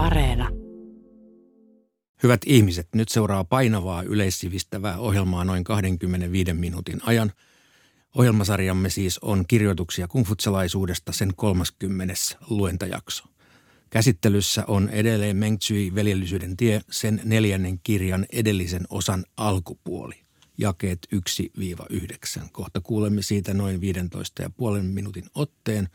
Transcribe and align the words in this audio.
Areena. 0.00 0.48
Hyvät 2.22 2.40
ihmiset, 2.46 2.88
nyt 2.94 3.08
seuraa 3.08 3.44
painavaa 3.44 4.02
yleissivistävää 4.02 4.98
ohjelmaa 4.98 5.44
noin 5.44 5.64
25 5.64 6.52
minuutin 6.52 7.00
ajan. 7.02 7.32
Ohjelmasarjamme 8.14 8.90
siis 8.90 9.18
on 9.18 9.44
kirjoituksia 9.48 10.08
kungfutsalaisuudesta 10.08 11.12
sen 11.12 11.32
30. 11.36 12.14
luentajakso. 12.50 13.24
Käsittelyssä 13.90 14.64
on 14.66 14.88
edelleen 14.88 15.36
Meng 15.36 15.58
Tsui 15.58 15.92
veljellisyyden 15.94 16.56
tie 16.56 16.80
sen 16.90 17.20
neljännen 17.24 17.80
kirjan 17.82 18.26
edellisen 18.32 18.82
osan 18.90 19.24
alkupuoli, 19.36 20.14
jakeet 20.58 21.08
1-9. 22.40 22.48
Kohta 22.52 22.80
kuulemme 22.80 23.22
siitä 23.22 23.54
noin 23.54 23.80
15 23.80 24.42
ja 24.42 24.50
puolen 24.50 24.84
minuutin 24.84 25.24
otteen, 25.34 25.88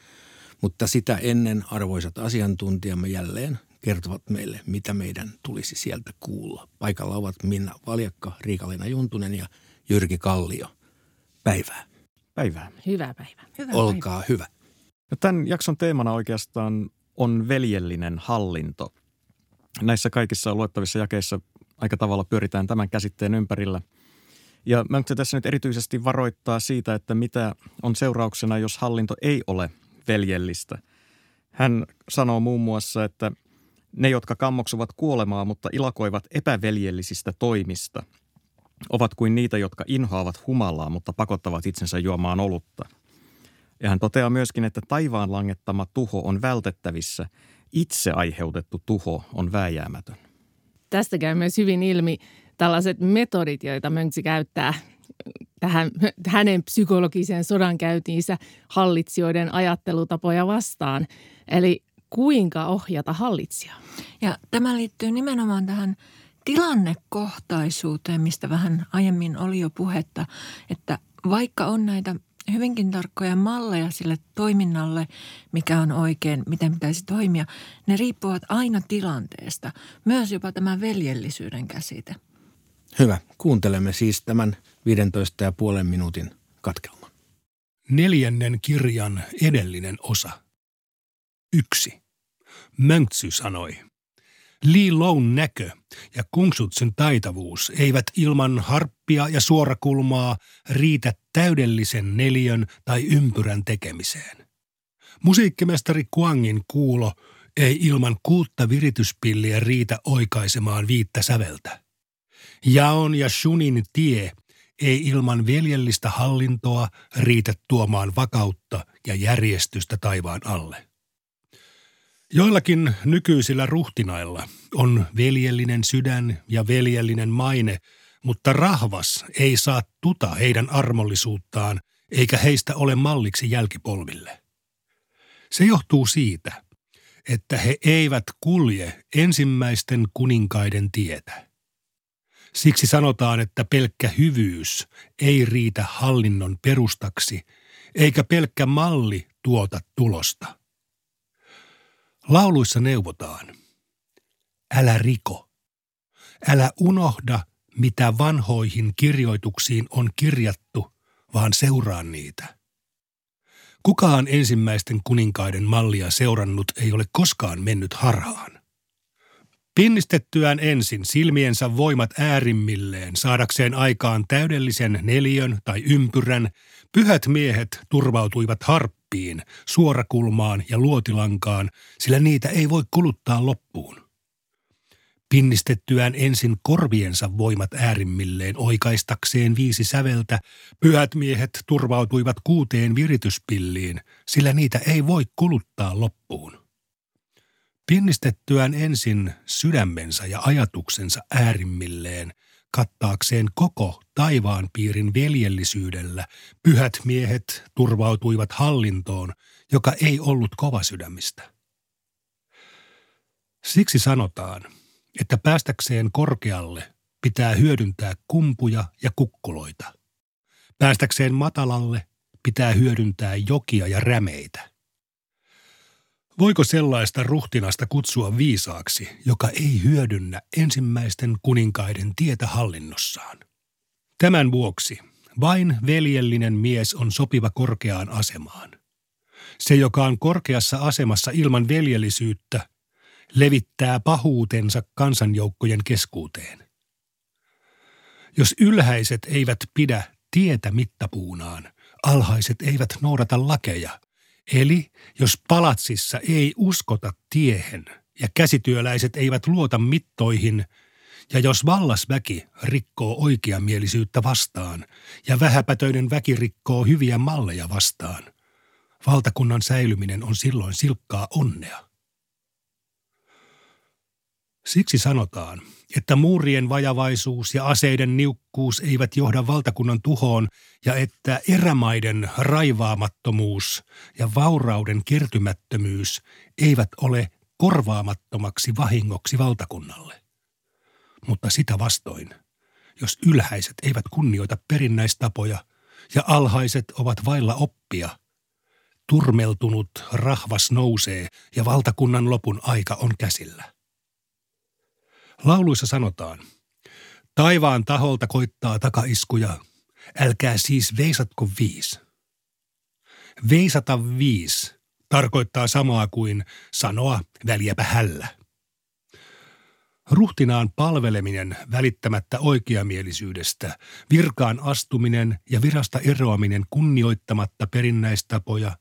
mutta 0.61 0.87
sitä 0.87 1.17
ennen 1.17 1.63
arvoisat 1.71 2.17
asiantuntijamme 2.17 3.07
jälleen 3.07 3.59
kertovat 3.85 4.29
meille, 4.29 4.59
mitä 4.65 4.93
meidän 4.93 5.29
tulisi 5.43 5.75
sieltä 5.75 6.11
kuulla. 6.19 6.67
Paikalla 6.79 7.15
ovat 7.15 7.35
Minna 7.43 7.71
Valjakka, 7.87 8.31
Riikalina 8.41 8.87
Juntunen 8.87 9.33
ja 9.33 9.45
Jyrki 9.89 10.17
Kallio. 10.17 10.67
Päivää. 11.43 11.83
Päivää. 12.33 12.71
Hyvää 12.85 13.13
päivää. 13.13 13.45
Hyvä 13.57 13.71
Olkaa 13.73 14.13
päivä. 14.13 14.25
hyvä. 14.29 14.47
No 15.11 15.17
tämän 15.19 15.47
jakson 15.47 15.77
teemana 15.77 16.13
oikeastaan 16.13 16.89
on 17.17 17.47
veljellinen 17.47 18.19
hallinto. 18.19 18.93
Näissä 19.81 20.09
kaikissa 20.09 20.55
luettavissa 20.55 20.99
jakeissa 20.99 21.39
aika 21.77 21.97
tavalla 21.97 22.23
pyöritään 22.23 22.67
tämän 22.67 22.89
käsitteen 22.89 23.35
ympärillä. 23.35 23.81
Ja 24.65 24.85
mä 24.89 25.03
tässä 25.15 25.37
nyt 25.37 25.45
erityisesti 25.45 26.03
varoittaa 26.03 26.59
siitä, 26.59 26.93
että 26.93 27.15
mitä 27.15 27.55
on 27.83 27.95
seurauksena, 27.95 28.57
jos 28.57 28.77
hallinto 28.77 29.15
ei 29.21 29.41
ole 29.47 29.71
veljellistä. 30.07 30.77
Hän 31.51 31.85
sanoo 32.09 32.39
muun 32.39 32.61
muassa, 32.61 33.03
että 33.03 33.31
ne, 33.97 34.09
jotka 34.09 34.35
kammoksuvat 34.35 34.89
kuolemaa, 34.95 35.45
mutta 35.45 35.69
ilakoivat 35.73 36.23
epäveljellisistä 36.31 37.33
toimista, 37.39 38.03
ovat 38.89 39.15
kuin 39.15 39.35
niitä, 39.35 39.57
jotka 39.57 39.83
inhoavat 39.87 40.47
humalaa, 40.47 40.89
mutta 40.89 41.13
pakottavat 41.13 41.65
itsensä 41.65 41.99
juomaan 41.99 42.39
olutta. 42.39 42.85
Ja 43.83 43.89
hän 43.89 43.99
toteaa 43.99 44.29
myöskin, 44.29 44.63
että 44.63 44.81
taivaan 44.87 45.31
langettama 45.31 45.85
tuho 45.93 46.21
on 46.25 46.41
vältettävissä, 46.41 47.25
itse 47.71 48.11
aiheutettu 48.11 48.81
tuho 48.85 49.23
on 49.33 49.51
vääjäämätön. 49.51 50.15
Tästä 50.89 51.17
käy 51.17 51.35
myös 51.35 51.57
hyvin 51.57 51.83
ilmi 51.83 52.17
tällaiset 52.57 52.99
metodit, 52.99 53.63
joita 53.63 53.89
Mönksi 53.89 54.23
käyttää 54.23 54.73
tähän 55.59 55.91
hänen 56.27 56.63
psykologiseen 56.63 57.43
sodankäyntiinsä 57.43 58.37
hallitsijoiden 58.69 59.53
ajattelutapoja 59.53 60.47
vastaan. 60.47 61.07
Eli 61.47 61.83
kuinka 62.09 62.65
ohjata 62.65 63.13
hallitsijaa. 63.13 63.81
Ja 64.21 64.37
tämä 64.51 64.77
liittyy 64.77 65.11
nimenomaan 65.11 65.65
tähän 65.65 65.95
tilannekohtaisuuteen, 66.45 68.21
mistä 68.21 68.49
vähän 68.49 68.85
aiemmin 68.93 69.37
oli 69.37 69.59
jo 69.59 69.69
puhetta, 69.69 70.25
että 70.69 70.99
vaikka 71.29 71.65
on 71.65 71.85
näitä 71.85 72.15
hyvinkin 72.51 72.91
tarkkoja 72.91 73.35
malleja 73.35 73.91
sille 73.91 74.15
toiminnalle, 74.35 75.07
mikä 75.51 75.79
on 75.79 75.91
oikein, 75.91 76.43
miten 76.49 76.73
pitäisi 76.73 77.05
toimia, 77.05 77.45
ne 77.87 77.97
riippuvat 77.97 78.43
aina 78.49 78.81
tilanteesta. 78.87 79.71
Myös 80.05 80.31
jopa 80.31 80.51
tämä 80.51 80.81
veljellisyyden 80.81 81.67
käsite. 81.67 82.15
Hyvä. 82.99 83.17
Kuuntelemme 83.37 83.93
siis 83.93 84.21
tämän 84.21 84.57
15 84.85 85.43
ja 85.43 85.51
puolen 85.51 85.85
minuutin 85.85 86.31
katkelman. 86.61 87.11
Neljännen 87.89 88.59
kirjan 88.61 89.23
edellinen 89.41 89.97
osa. 89.99 90.44
Yksi. 91.57 92.01
Mönksy 92.77 93.31
sanoi. 93.31 93.77
Li 94.63 94.91
Loun 94.91 95.35
näkö 95.35 95.69
ja 96.15 96.23
Kungsutsen 96.31 96.95
taitavuus 96.95 97.71
eivät 97.77 98.05
ilman 98.17 98.59
harppia 98.59 99.29
ja 99.29 99.41
suorakulmaa 99.41 100.37
riitä 100.69 101.13
täydellisen 101.33 102.17
neliön 102.17 102.67
tai 102.85 103.03
ympyrän 103.03 103.63
tekemiseen. 103.65 104.47
Musiikkimestari 105.23 106.03
Kuangin 106.11 106.61
kuulo 106.67 107.13
ei 107.57 107.77
ilman 107.81 108.15
kuutta 108.23 108.69
virityspilliä 108.69 109.59
riitä 109.59 109.97
oikaisemaan 110.05 110.87
viittä 110.87 111.21
säveltä. 111.21 111.83
Jaon 112.65 113.15
ja 113.15 113.29
Shunin 113.29 113.83
tie 113.93 114.31
ei 114.81 115.07
ilman 115.07 115.45
veljellistä 115.47 116.09
hallintoa 116.09 116.87
riitä 117.15 117.53
tuomaan 117.67 118.15
vakautta 118.15 118.85
ja 119.07 119.15
järjestystä 119.15 119.97
taivaan 120.01 120.41
alle. 120.45 120.84
Joillakin 122.35 122.95
nykyisillä 123.05 123.65
ruhtinailla 123.65 124.49
on 124.73 125.05
veljellinen 125.17 125.83
sydän 125.83 126.43
ja 126.47 126.67
veljellinen 126.67 127.29
maine, 127.29 127.77
mutta 128.23 128.53
rahvas 128.53 129.25
ei 129.39 129.57
saa 129.57 129.81
tuta 130.01 130.27
heidän 130.27 130.69
armollisuuttaan 130.69 131.79
eikä 132.11 132.37
heistä 132.37 132.75
ole 132.75 132.95
malliksi 132.95 133.51
jälkipolville. 133.51 134.43
Se 135.51 135.65
johtuu 135.65 136.05
siitä, 136.05 136.63
että 137.29 137.57
he 137.57 137.77
eivät 137.85 138.23
kulje 138.39 139.03
ensimmäisten 139.15 140.05
kuninkaiden 140.13 140.91
tietä. 140.91 141.47
Siksi 142.53 142.87
sanotaan, 142.87 143.39
että 143.39 143.65
pelkkä 143.65 144.07
hyvyys 144.17 144.87
ei 145.21 145.45
riitä 145.45 145.85
hallinnon 145.89 146.57
perustaksi, 146.61 147.41
eikä 147.95 148.23
pelkkä 148.23 148.65
malli 148.65 149.27
tuota 149.43 149.79
tulosta. 149.95 150.64
Lauluissa 152.27 152.79
neuvotaan. 152.79 153.55
Älä 154.75 154.97
riko. 154.97 155.49
Älä 156.47 156.71
unohda, 156.79 157.39
mitä 157.77 158.17
vanhoihin 158.17 158.93
kirjoituksiin 158.95 159.85
on 159.89 160.09
kirjattu, 160.15 160.93
vaan 161.33 161.53
seuraa 161.53 162.03
niitä. 162.03 162.57
Kukaan 163.83 164.27
ensimmäisten 164.27 164.99
kuninkaiden 165.03 165.63
mallia 165.63 166.11
seurannut 166.11 166.71
ei 166.77 166.91
ole 166.91 167.03
koskaan 167.11 167.61
mennyt 167.61 167.93
harhaan. 167.93 168.61
Pinnistettyään 169.75 170.59
ensin 170.59 171.05
silmiensä 171.05 171.77
voimat 171.77 172.19
äärimmilleen 172.19 173.15
saadakseen 173.15 173.73
aikaan 173.73 174.25
täydellisen 174.27 174.99
neliön 175.01 175.57
tai 175.63 175.83
ympyrän, 175.83 176.49
pyhät 176.91 177.27
miehet 177.27 177.79
turvautuivat 177.89 178.59
harppiin, 179.15 179.41
suorakulmaan 179.65 180.63
ja 180.69 180.77
luotilankaan, 180.77 181.69
sillä 181.99 182.19
niitä 182.19 182.49
ei 182.49 182.69
voi 182.69 182.83
kuluttaa 182.91 183.45
loppuun. 183.45 184.05
Pinnistettyään 185.29 186.13
ensin 186.15 186.55
korviensa 186.61 187.37
voimat 187.37 187.73
äärimmilleen 187.73 188.57
oikaistakseen 188.57 189.55
viisi 189.55 189.83
säveltä, 189.83 190.39
pyhät 190.79 191.15
miehet 191.15 191.49
turvautuivat 191.67 192.37
kuuteen 192.43 192.95
virityspilliin, 192.95 194.01
sillä 194.27 194.53
niitä 194.53 194.79
ei 194.87 195.07
voi 195.07 195.23
kuluttaa 195.35 195.99
loppuun. 195.99 196.65
Pinnistettyään 197.87 198.73
ensin 198.73 199.33
sydämensä 199.45 200.25
ja 200.25 200.41
ajatuksensa 200.45 201.21
äärimmilleen, 201.31 202.33
kattaakseen 202.75 203.45
koko 203.53 204.01
taivaan 204.15 204.69
piirin 204.73 205.13
veljellisyydellä, 205.13 206.27
pyhät 206.63 206.93
miehet 207.05 207.63
turvautuivat 207.75 208.51
hallintoon, 208.51 209.33
joka 209.71 209.93
ei 210.01 210.19
ollut 210.19 210.51
kovasydämistä. 210.57 211.53
Siksi 213.65 213.99
sanotaan, 213.99 214.61
että 215.19 215.37
päästäkseen 215.37 216.11
korkealle 216.11 216.93
pitää 217.21 217.55
hyödyntää 217.55 218.13
kumpuja 218.27 218.85
ja 219.03 219.11
kukkuloita. 219.15 219.93
Päästäkseen 220.77 221.33
matalalle 221.33 222.07
pitää 222.43 222.71
hyödyntää 222.71 223.35
jokia 223.35 223.87
ja 223.87 223.99
rämeitä. 223.99 224.74
Voiko 226.39 226.63
sellaista 226.63 227.23
ruhtinasta 227.23 227.85
kutsua 227.85 228.37
viisaaksi, 228.37 229.09
joka 229.25 229.49
ei 229.49 229.83
hyödynnä 229.83 230.41
ensimmäisten 230.57 231.35
kuninkaiden 231.41 232.15
tietä 232.15 232.47
hallinnossaan? 232.47 233.37
Tämän 234.17 234.51
vuoksi 234.51 234.99
vain 235.39 235.77
veljellinen 235.85 236.53
mies 236.53 236.93
on 236.93 237.11
sopiva 237.11 237.49
korkeaan 237.49 238.09
asemaan. 238.09 238.71
Se, 239.59 239.75
joka 239.75 240.05
on 240.05 240.19
korkeassa 240.19 240.77
asemassa 240.77 241.31
ilman 241.33 241.67
veljellisyyttä, 241.67 242.69
levittää 243.35 243.99
pahuutensa 243.99 244.83
kansanjoukkojen 244.93 245.79
keskuuteen. 245.83 246.69
Jos 248.37 248.55
ylhäiset 248.59 249.19
eivät 249.29 249.59
pidä 249.73 250.03
tietä 250.31 250.71
mittapuunaan, 250.71 251.73
alhaiset 252.03 252.61
eivät 252.61 252.89
noudata 253.01 253.47
lakeja, 253.47 253.99
Eli 254.53 254.91
jos 255.19 255.41
palatsissa 255.47 256.19
ei 256.19 256.53
uskota 256.57 257.13
tiehen 257.29 257.85
ja 258.19 258.27
käsityöläiset 258.33 259.15
eivät 259.15 259.47
luota 259.47 259.77
mittoihin, 259.77 260.65
ja 261.33 261.39
jos 261.39 261.65
vallasväki 261.65 262.45
rikkoo 262.63 263.15
oikeamielisyyttä 263.23 264.23
vastaan 264.23 264.85
ja 265.27 265.39
vähäpätöinen 265.39 266.09
väki 266.09 266.35
rikkoo 266.35 266.83
hyviä 266.83 267.17
malleja 267.17 267.69
vastaan, 267.69 268.23
valtakunnan 269.07 269.61
säilyminen 269.61 270.23
on 270.23 270.35
silloin 270.35 270.73
silkkaa 270.73 271.27
onnea. 271.29 271.94
Siksi 274.67 274.97
sanotaan, 274.97 275.61
että 275.95 276.15
muurien 276.15 276.69
vajavaisuus 276.69 277.55
ja 277.55 277.65
aseiden 277.65 278.17
niukkuus 278.17 278.79
eivät 278.79 279.15
johda 279.15 279.47
valtakunnan 279.47 280.01
tuhoon 280.01 280.47
ja 280.85 280.95
että 280.95 281.41
erämaiden 281.47 282.29
raivaamattomuus 282.37 283.83
ja 284.19 284.29
vaurauden 284.35 285.01
kertymättömyys 285.05 286.21
eivät 286.61 286.89
ole 287.01 287.27
korvaamattomaksi 287.57 288.71
vahingoksi 288.77 289.37
valtakunnalle. 289.37 290.21
Mutta 291.27 291.49
sitä 291.49 291.79
vastoin, 291.79 292.29
jos 293.01 293.17
ylhäiset 293.25 293.73
eivät 293.83 294.05
kunnioita 294.09 294.57
perinnäistapoja 294.67 295.65
ja 296.15 296.23
alhaiset 296.27 296.85
ovat 296.91 297.25
vailla 297.25 297.55
oppia, 297.55 298.09
turmeltunut 299.09 299.89
rahvas 300.13 300.71
nousee 300.71 301.27
ja 301.55 301.65
valtakunnan 301.65 302.29
lopun 302.29 302.59
aika 302.63 302.95
on 302.95 303.11
käsillä. 303.19 303.74
Lauluissa 305.43 305.87
sanotaan, 305.87 306.39
taivaan 307.35 307.85
taholta 307.85 308.27
koittaa 308.27 308.79
takaiskuja, 308.79 309.59
älkää 310.19 310.57
siis 310.57 310.97
veisatko 310.97 311.49
viis. 311.59 311.99
Veisata 313.49 314.17
viis 314.17 314.75
tarkoittaa 315.09 315.67
samaa 315.67 316.07
kuin 316.07 316.45
sanoa 316.73 317.21
väliäpä 317.47 317.83
hällä. 317.83 318.27
Ruhtinaan 320.11 320.69
palveleminen 320.75 321.57
välittämättä 321.71 322.39
oikeamielisyydestä, 322.39 323.77
virkaan 324.09 324.59
astuminen 324.59 325.39
ja 325.49 325.61
virasta 325.61 325.99
eroaminen 325.99 326.63
kunnioittamatta 326.69 327.67
perinnäistapoja, 327.67 328.77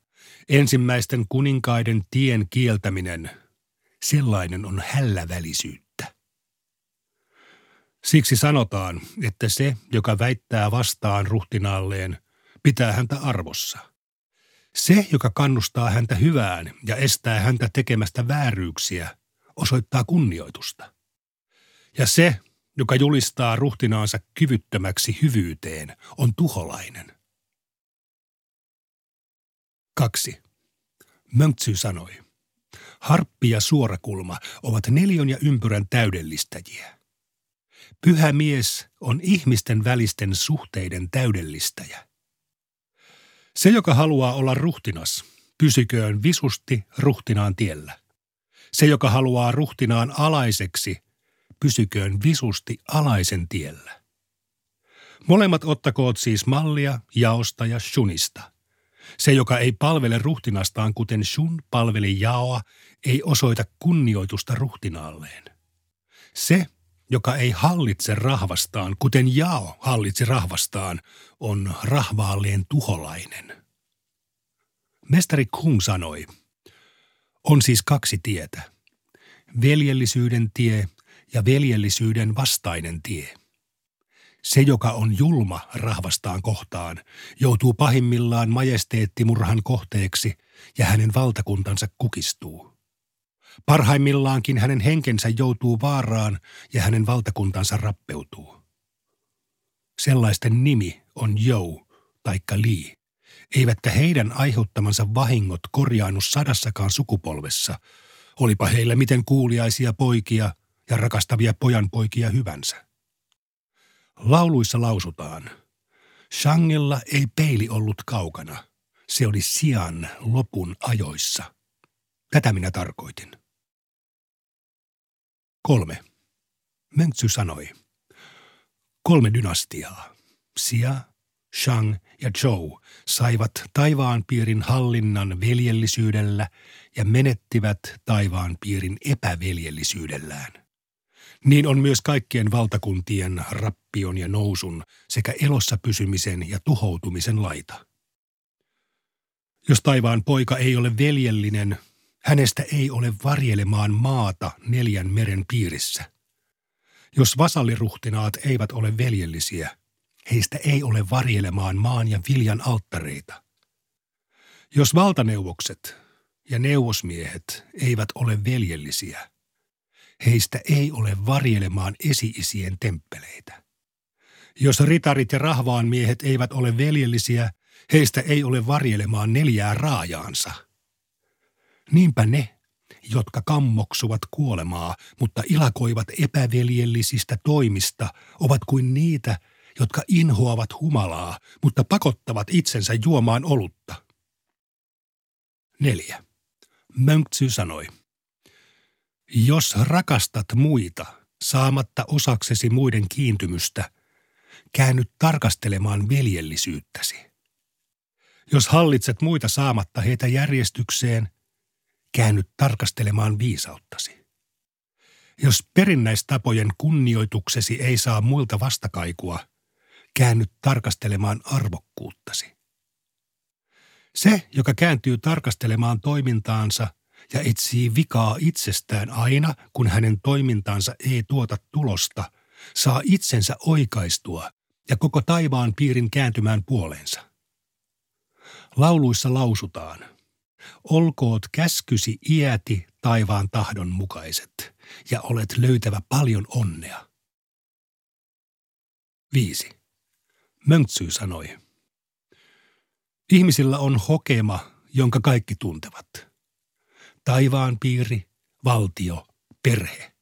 ensimmäisten 0.49 1.25
kuninkaiden 1.29 2.01
tien 2.11 2.45
kieltäminen, 2.49 3.31
sellainen 4.03 4.65
on 4.65 4.83
hällävälisyyttä. 4.85 5.84
Siksi 8.05 8.35
sanotaan, 8.35 9.01
että 9.23 9.49
se, 9.49 9.77
joka 9.93 10.19
väittää 10.19 10.71
vastaan 10.71 11.27
ruhtinaalleen, 11.27 12.17
pitää 12.63 12.91
häntä 12.91 13.19
arvossa. 13.19 13.79
Se, 14.75 15.07
joka 15.11 15.31
kannustaa 15.35 15.89
häntä 15.89 16.15
hyvään 16.15 16.73
ja 16.85 16.95
estää 16.95 17.39
häntä 17.39 17.69
tekemästä 17.73 18.27
vääryyksiä, 18.27 19.17
osoittaa 19.55 20.03
kunnioitusta. 20.03 20.93
Ja 21.97 22.07
se, 22.07 22.39
joka 22.77 22.95
julistaa 22.95 23.55
ruhtinaansa 23.55 24.19
kyvyttömäksi 24.33 25.19
hyvyyteen, 25.21 25.97
on 26.17 26.35
tuholainen. 26.35 27.17
Kaksi. 29.93 30.43
Mönksy 31.33 31.75
sanoi, 31.75 32.11
harppi 32.99 33.49
ja 33.49 33.61
suorakulma 33.61 34.37
ovat 34.63 34.87
neljön 34.87 35.29
ja 35.29 35.37
ympyrän 35.41 35.85
täydellistäjiä. 35.89 36.94
Pyhä 38.01 38.31
mies 38.31 38.87
on 39.01 39.19
ihmisten 39.23 39.83
välisten 39.83 40.35
suhteiden 40.35 41.09
täydellistäjä. 41.11 42.07
Se, 43.55 43.69
joka 43.69 43.93
haluaa 43.93 44.33
olla 44.33 44.53
ruhtinas, 44.53 45.23
pysyköön 45.57 46.23
visusti 46.23 46.83
ruhtinaan 46.97 47.55
tiellä. 47.55 47.99
Se, 48.73 48.85
joka 48.85 49.09
haluaa 49.09 49.51
ruhtinaan 49.51 50.13
alaiseksi, 50.17 50.97
pysyköön 51.59 52.23
visusti 52.23 52.77
alaisen 52.87 53.47
tiellä. 53.47 54.01
Molemmat 55.27 55.63
ottakoot 55.63 56.17
siis 56.17 56.45
mallia 56.45 56.99
jaosta 57.15 57.65
ja 57.65 57.79
shunista. 57.79 58.51
Se, 59.17 59.33
joka 59.33 59.59
ei 59.59 59.71
palvele 59.71 60.17
ruhtinastaan 60.17 60.93
kuten 60.93 61.25
shun 61.25 61.61
palveli 61.71 62.19
jaoa, 62.19 62.61
ei 63.05 63.21
osoita 63.23 63.63
kunnioitusta 63.79 64.55
ruhtinaalleen. 64.55 65.43
Se, 66.33 66.67
joka 67.09 67.35
ei 67.35 67.51
hallitse 67.51 68.15
rahvastaan, 68.15 68.95
kuten 68.99 69.35
Jao 69.35 69.77
hallitsi 69.79 70.25
rahvastaan, 70.25 71.01
on 71.39 71.73
rahvaalleen 71.83 72.65
tuholainen. 72.69 73.63
Mestari 75.09 75.45
Kung 75.45 75.79
sanoi, 75.81 76.25
on 77.43 77.61
siis 77.61 77.83
kaksi 77.83 78.19
tietä. 78.23 78.61
Veljellisyyden 79.61 80.51
tie 80.53 80.87
ja 81.33 81.45
veljellisyyden 81.45 82.35
vastainen 82.35 83.01
tie. 83.01 83.33
Se, 84.43 84.61
joka 84.61 84.91
on 84.91 85.17
julma 85.17 85.59
rahvastaan 85.73 86.41
kohtaan, 86.41 87.01
joutuu 87.39 87.73
pahimmillaan 87.73 88.49
majesteettimurhan 88.49 89.63
kohteeksi 89.63 90.37
ja 90.77 90.85
hänen 90.85 91.13
valtakuntansa 91.13 91.87
kukistuu. 91.97 92.74
Parhaimmillaankin 93.65 94.57
hänen 94.57 94.79
henkensä 94.79 95.29
joutuu 95.37 95.81
vaaraan 95.81 96.39
ja 96.73 96.81
hänen 96.81 97.05
valtakuntansa 97.05 97.77
rappeutuu. 97.77 98.63
Sellaisten 100.01 100.63
nimi 100.63 101.01
on 101.15 101.45
Jou 101.45 101.85
taikka 102.23 102.55
Li, 102.57 102.93
eivätkä 103.55 103.89
heidän 103.89 104.31
aiheuttamansa 104.31 105.13
vahingot 105.13 105.59
korjaannu 105.71 106.21
sadassakaan 106.21 106.91
sukupolvessa, 106.91 107.79
olipa 108.39 108.65
heillä 108.65 108.95
miten 108.95 109.25
kuuliaisia 109.25 109.93
poikia 109.93 110.55
ja 110.89 110.97
rakastavia 110.97 111.53
pojanpoikia 111.53 112.29
hyvänsä. 112.29 112.85
Lauluissa 114.19 114.81
lausutaan, 114.81 115.49
Shangilla 116.33 117.01
ei 117.13 117.27
peili 117.35 117.69
ollut 117.69 118.03
kaukana, 118.05 118.63
se 119.09 119.27
oli 119.27 119.41
sian 119.41 120.07
lopun 120.19 120.75
ajoissa. 120.79 121.53
Tätä 122.31 122.53
minä 122.53 122.71
tarkoitin. 122.71 123.44
Kolme. 125.67 126.03
Mönksy 126.95 127.29
sanoi. 127.29 127.69
Kolme 129.03 129.33
dynastiaa, 129.33 130.15
Xia, 130.59 130.95
Shang 131.63 131.95
ja 132.21 132.29
Zhou, 132.37 132.79
saivat 133.07 133.51
taivaan 133.73 134.23
piirin 134.27 134.61
hallinnan 134.61 135.41
veljellisyydellä 135.41 136.49
ja 136.97 137.05
menettivät 137.05 137.79
taivaan 138.05 138.57
piirin 138.61 138.97
epäveljellisyydellään. 139.05 140.51
Niin 141.45 141.67
on 141.67 141.79
myös 141.79 142.01
kaikkien 142.01 142.51
valtakuntien 142.51 143.45
rappion 143.51 144.17
ja 144.17 144.27
nousun 144.27 144.83
sekä 145.09 145.33
elossa 145.41 145.77
pysymisen 145.81 146.49
ja 146.49 146.59
tuhoutumisen 146.59 147.41
laita. 147.41 147.85
Jos 149.69 149.79
taivaan 149.83 150.23
poika 150.23 150.57
ei 150.57 150.75
ole 150.75 150.97
veljellinen, 150.97 151.77
Hänestä 152.25 152.63
ei 152.73 152.91
ole 152.91 153.13
varjelemaan 153.23 153.93
maata 153.93 154.51
neljän 154.67 155.09
meren 155.09 155.45
piirissä. 155.47 156.11
Jos 157.17 157.37
vasalliruhtinaat 157.37 158.33
eivät 158.45 158.71
ole 158.71 158.97
veljellisiä, 158.97 159.77
heistä 160.31 160.57
ei 160.57 160.83
ole 160.83 161.09
varjelemaan 161.09 161.77
maan 161.77 162.07
ja 162.07 162.19
viljan 162.29 162.61
alttareita. 162.67 163.43
Jos 164.75 164.95
valtaneuvokset 164.95 165.95
ja 166.49 166.59
neuvosmiehet 166.59 167.63
eivät 167.81 168.09
ole 168.15 168.43
veljellisiä, 168.43 169.29
heistä 170.25 170.59
ei 170.69 170.91
ole 170.91 171.17
varjelemaan 171.25 171.95
esiisien 172.09 172.77
temppeleitä. 172.79 173.63
Jos 174.59 174.79
ritarit 174.79 175.31
ja 175.31 175.39
rahvaan 175.39 175.87
miehet 175.87 176.23
eivät 176.23 176.53
ole 176.53 176.77
veljellisiä, 176.77 177.51
heistä 177.93 178.21
ei 178.21 178.43
ole 178.43 178.67
varjelemaan 178.67 179.33
neljää 179.33 179.73
raajaansa– 179.73 180.51
Niinpä 181.91 182.25
ne, 182.25 182.57
jotka 183.11 183.41
kammoksuvat 183.45 184.21
kuolemaa, 184.31 184.95
mutta 185.19 185.43
ilakoivat 185.49 186.07
epäveljellisistä 186.19 187.37
toimista, 187.43 188.09
ovat 188.39 188.61
kuin 188.67 188.93
niitä, 188.93 189.39
jotka 189.79 190.01
inhoavat 190.07 190.69
humalaa, 190.81 191.39
mutta 191.63 191.83
pakottavat 191.83 192.47
itsensä 192.51 192.93
juomaan 193.05 193.45
olutta. 193.45 193.95
Neljä. 195.79 196.23
Mönksy 196.97 197.49
sanoi, 197.49 197.87
jos 199.35 199.75
rakastat 199.81 200.45
muita, 200.55 201.05
saamatta 201.43 202.05
osaksesi 202.07 202.69
muiden 202.69 203.05
kiintymystä, 203.09 203.91
käännyt 204.73 205.11
tarkastelemaan 205.19 206.09
veljellisyyttäsi. 206.09 207.15
Jos 208.51 208.67
hallitset 208.67 209.21
muita 209.21 209.47
saamatta 209.47 210.01
heitä 210.01 210.27
järjestykseen, 210.27 211.29
käännyt 212.15 212.49
tarkastelemaan 212.57 213.39
viisauttasi. 213.39 214.25
Jos 215.43 215.63
perinnäistapojen 215.73 216.67
kunnioituksesi 216.77 217.81
ei 217.81 217.97
saa 217.97 218.21
muilta 218.21 218.59
vastakaikua, 218.59 219.39
käännyt 220.13 220.51
tarkastelemaan 220.61 221.41
arvokkuuttasi. 221.45 222.55
Se, 224.15 224.47
joka 224.51 224.73
kääntyy 224.73 225.17
tarkastelemaan 225.17 225.99
toimintaansa 225.99 226.87
ja 227.33 227.41
etsii 227.41 227.95
vikaa 227.95 228.37
itsestään 228.39 229.09
aina, 229.09 229.53
kun 229.73 229.87
hänen 229.87 230.21
toimintaansa 230.21 230.95
ei 231.05 231.23
tuota 231.27 231.57
tulosta, 231.71 232.31
saa 232.75 233.01
itsensä 233.03 233.55
oikaistua 233.59 234.51
ja 234.89 234.97
koko 234.97 235.21
taivaan 235.21 235.73
piirin 235.75 236.11
kääntymään 236.11 236.63
puoleensa. 236.65 237.31
Lauluissa 238.75 239.33
lausutaan– 239.33 239.99
Olkoot 240.83 241.41
käskysi 241.51 242.17
iäti 242.29 242.87
taivaan 243.01 243.49
tahdon 243.49 243.87
mukaiset, 243.87 244.75
ja 245.11 245.21
olet 245.21 245.57
löytävä 245.57 246.01
paljon 246.09 246.45
onnea. 246.49 247.09
5. 249.33 249.69
Mönksy 250.67 251.11
sanoi. 251.11 251.57
Ihmisillä 253.31 253.79
on 253.79 253.99
hokema, 254.07 254.71
jonka 254.93 255.19
kaikki 255.23 255.55
tuntevat. 255.59 256.07
Taivaan 257.23 257.79
piiri, 257.79 258.29
valtio, 258.63 259.27
perhe. 259.63 260.15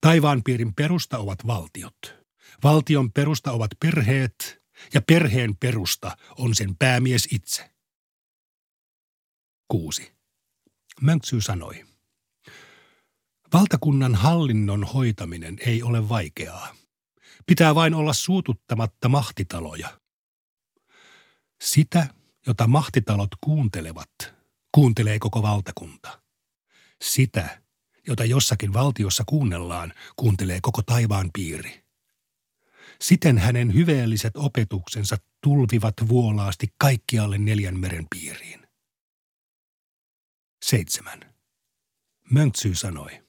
Taivaan 0.00 0.42
piirin 0.42 0.74
perusta 0.74 1.18
ovat 1.18 1.46
valtiot. 1.46 2.14
Valtion 2.62 3.12
perusta 3.12 3.52
ovat 3.52 3.70
perheet 3.80 4.62
ja 4.94 5.02
perheen 5.02 5.56
perusta 5.56 6.16
on 6.38 6.54
sen 6.54 6.76
päämies 6.76 7.28
itse. 7.32 7.75
6. 9.68 10.12
Mönksy 11.00 11.40
sanoi. 11.40 11.84
Valtakunnan 13.52 14.14
hallinnon 14.14 14.84
hoitaminen 14.84 15.56
ei 15.66 15.82
ole 15.82 16.08
vaikeaa. 16.08 16.74
Pitää 17.46 17.74
vain 17.74 17.94
olla 17.94 18.12
suututtamatta 18.12 19.08
mahtitaloja. 19.08 20.00
Sitä, 21.60 22.06
jota 22.46 22.66
mahtitalot 22.66 23.30
kuuntelevat, 23.40 24.34
kuuntelee 24.72 25.18
koko 25.18 25.42
valtakunta. 25.42 26.22
Sitä, 27.02 27.62
jota 28.06 28.24
jossakin 28.24 28.72
valtiossa 28.72 29.24
kuunnellaan, 29.26 29.92
kuuntelee 30.16 30.58
koko 30.62 30.82
taivaan 30.82 31.30
piiri. 31.32 31.84
Siten 33.00 33.38
hänen 33.38 33.74
hyveelliset 33.74 34.36
opetuksensa 34.36 35.16
tulvivat 35.40 35.94
vuolaasti 36.08 36.74
kaikkialle 36.78 37.38
neljän 37.38 37.78
meren 37.78 38.06
piiriin. 38.10 38.65
7. 40.66 41.20
Mönksy 42.30 42.74
sanoi. 42.74 43.22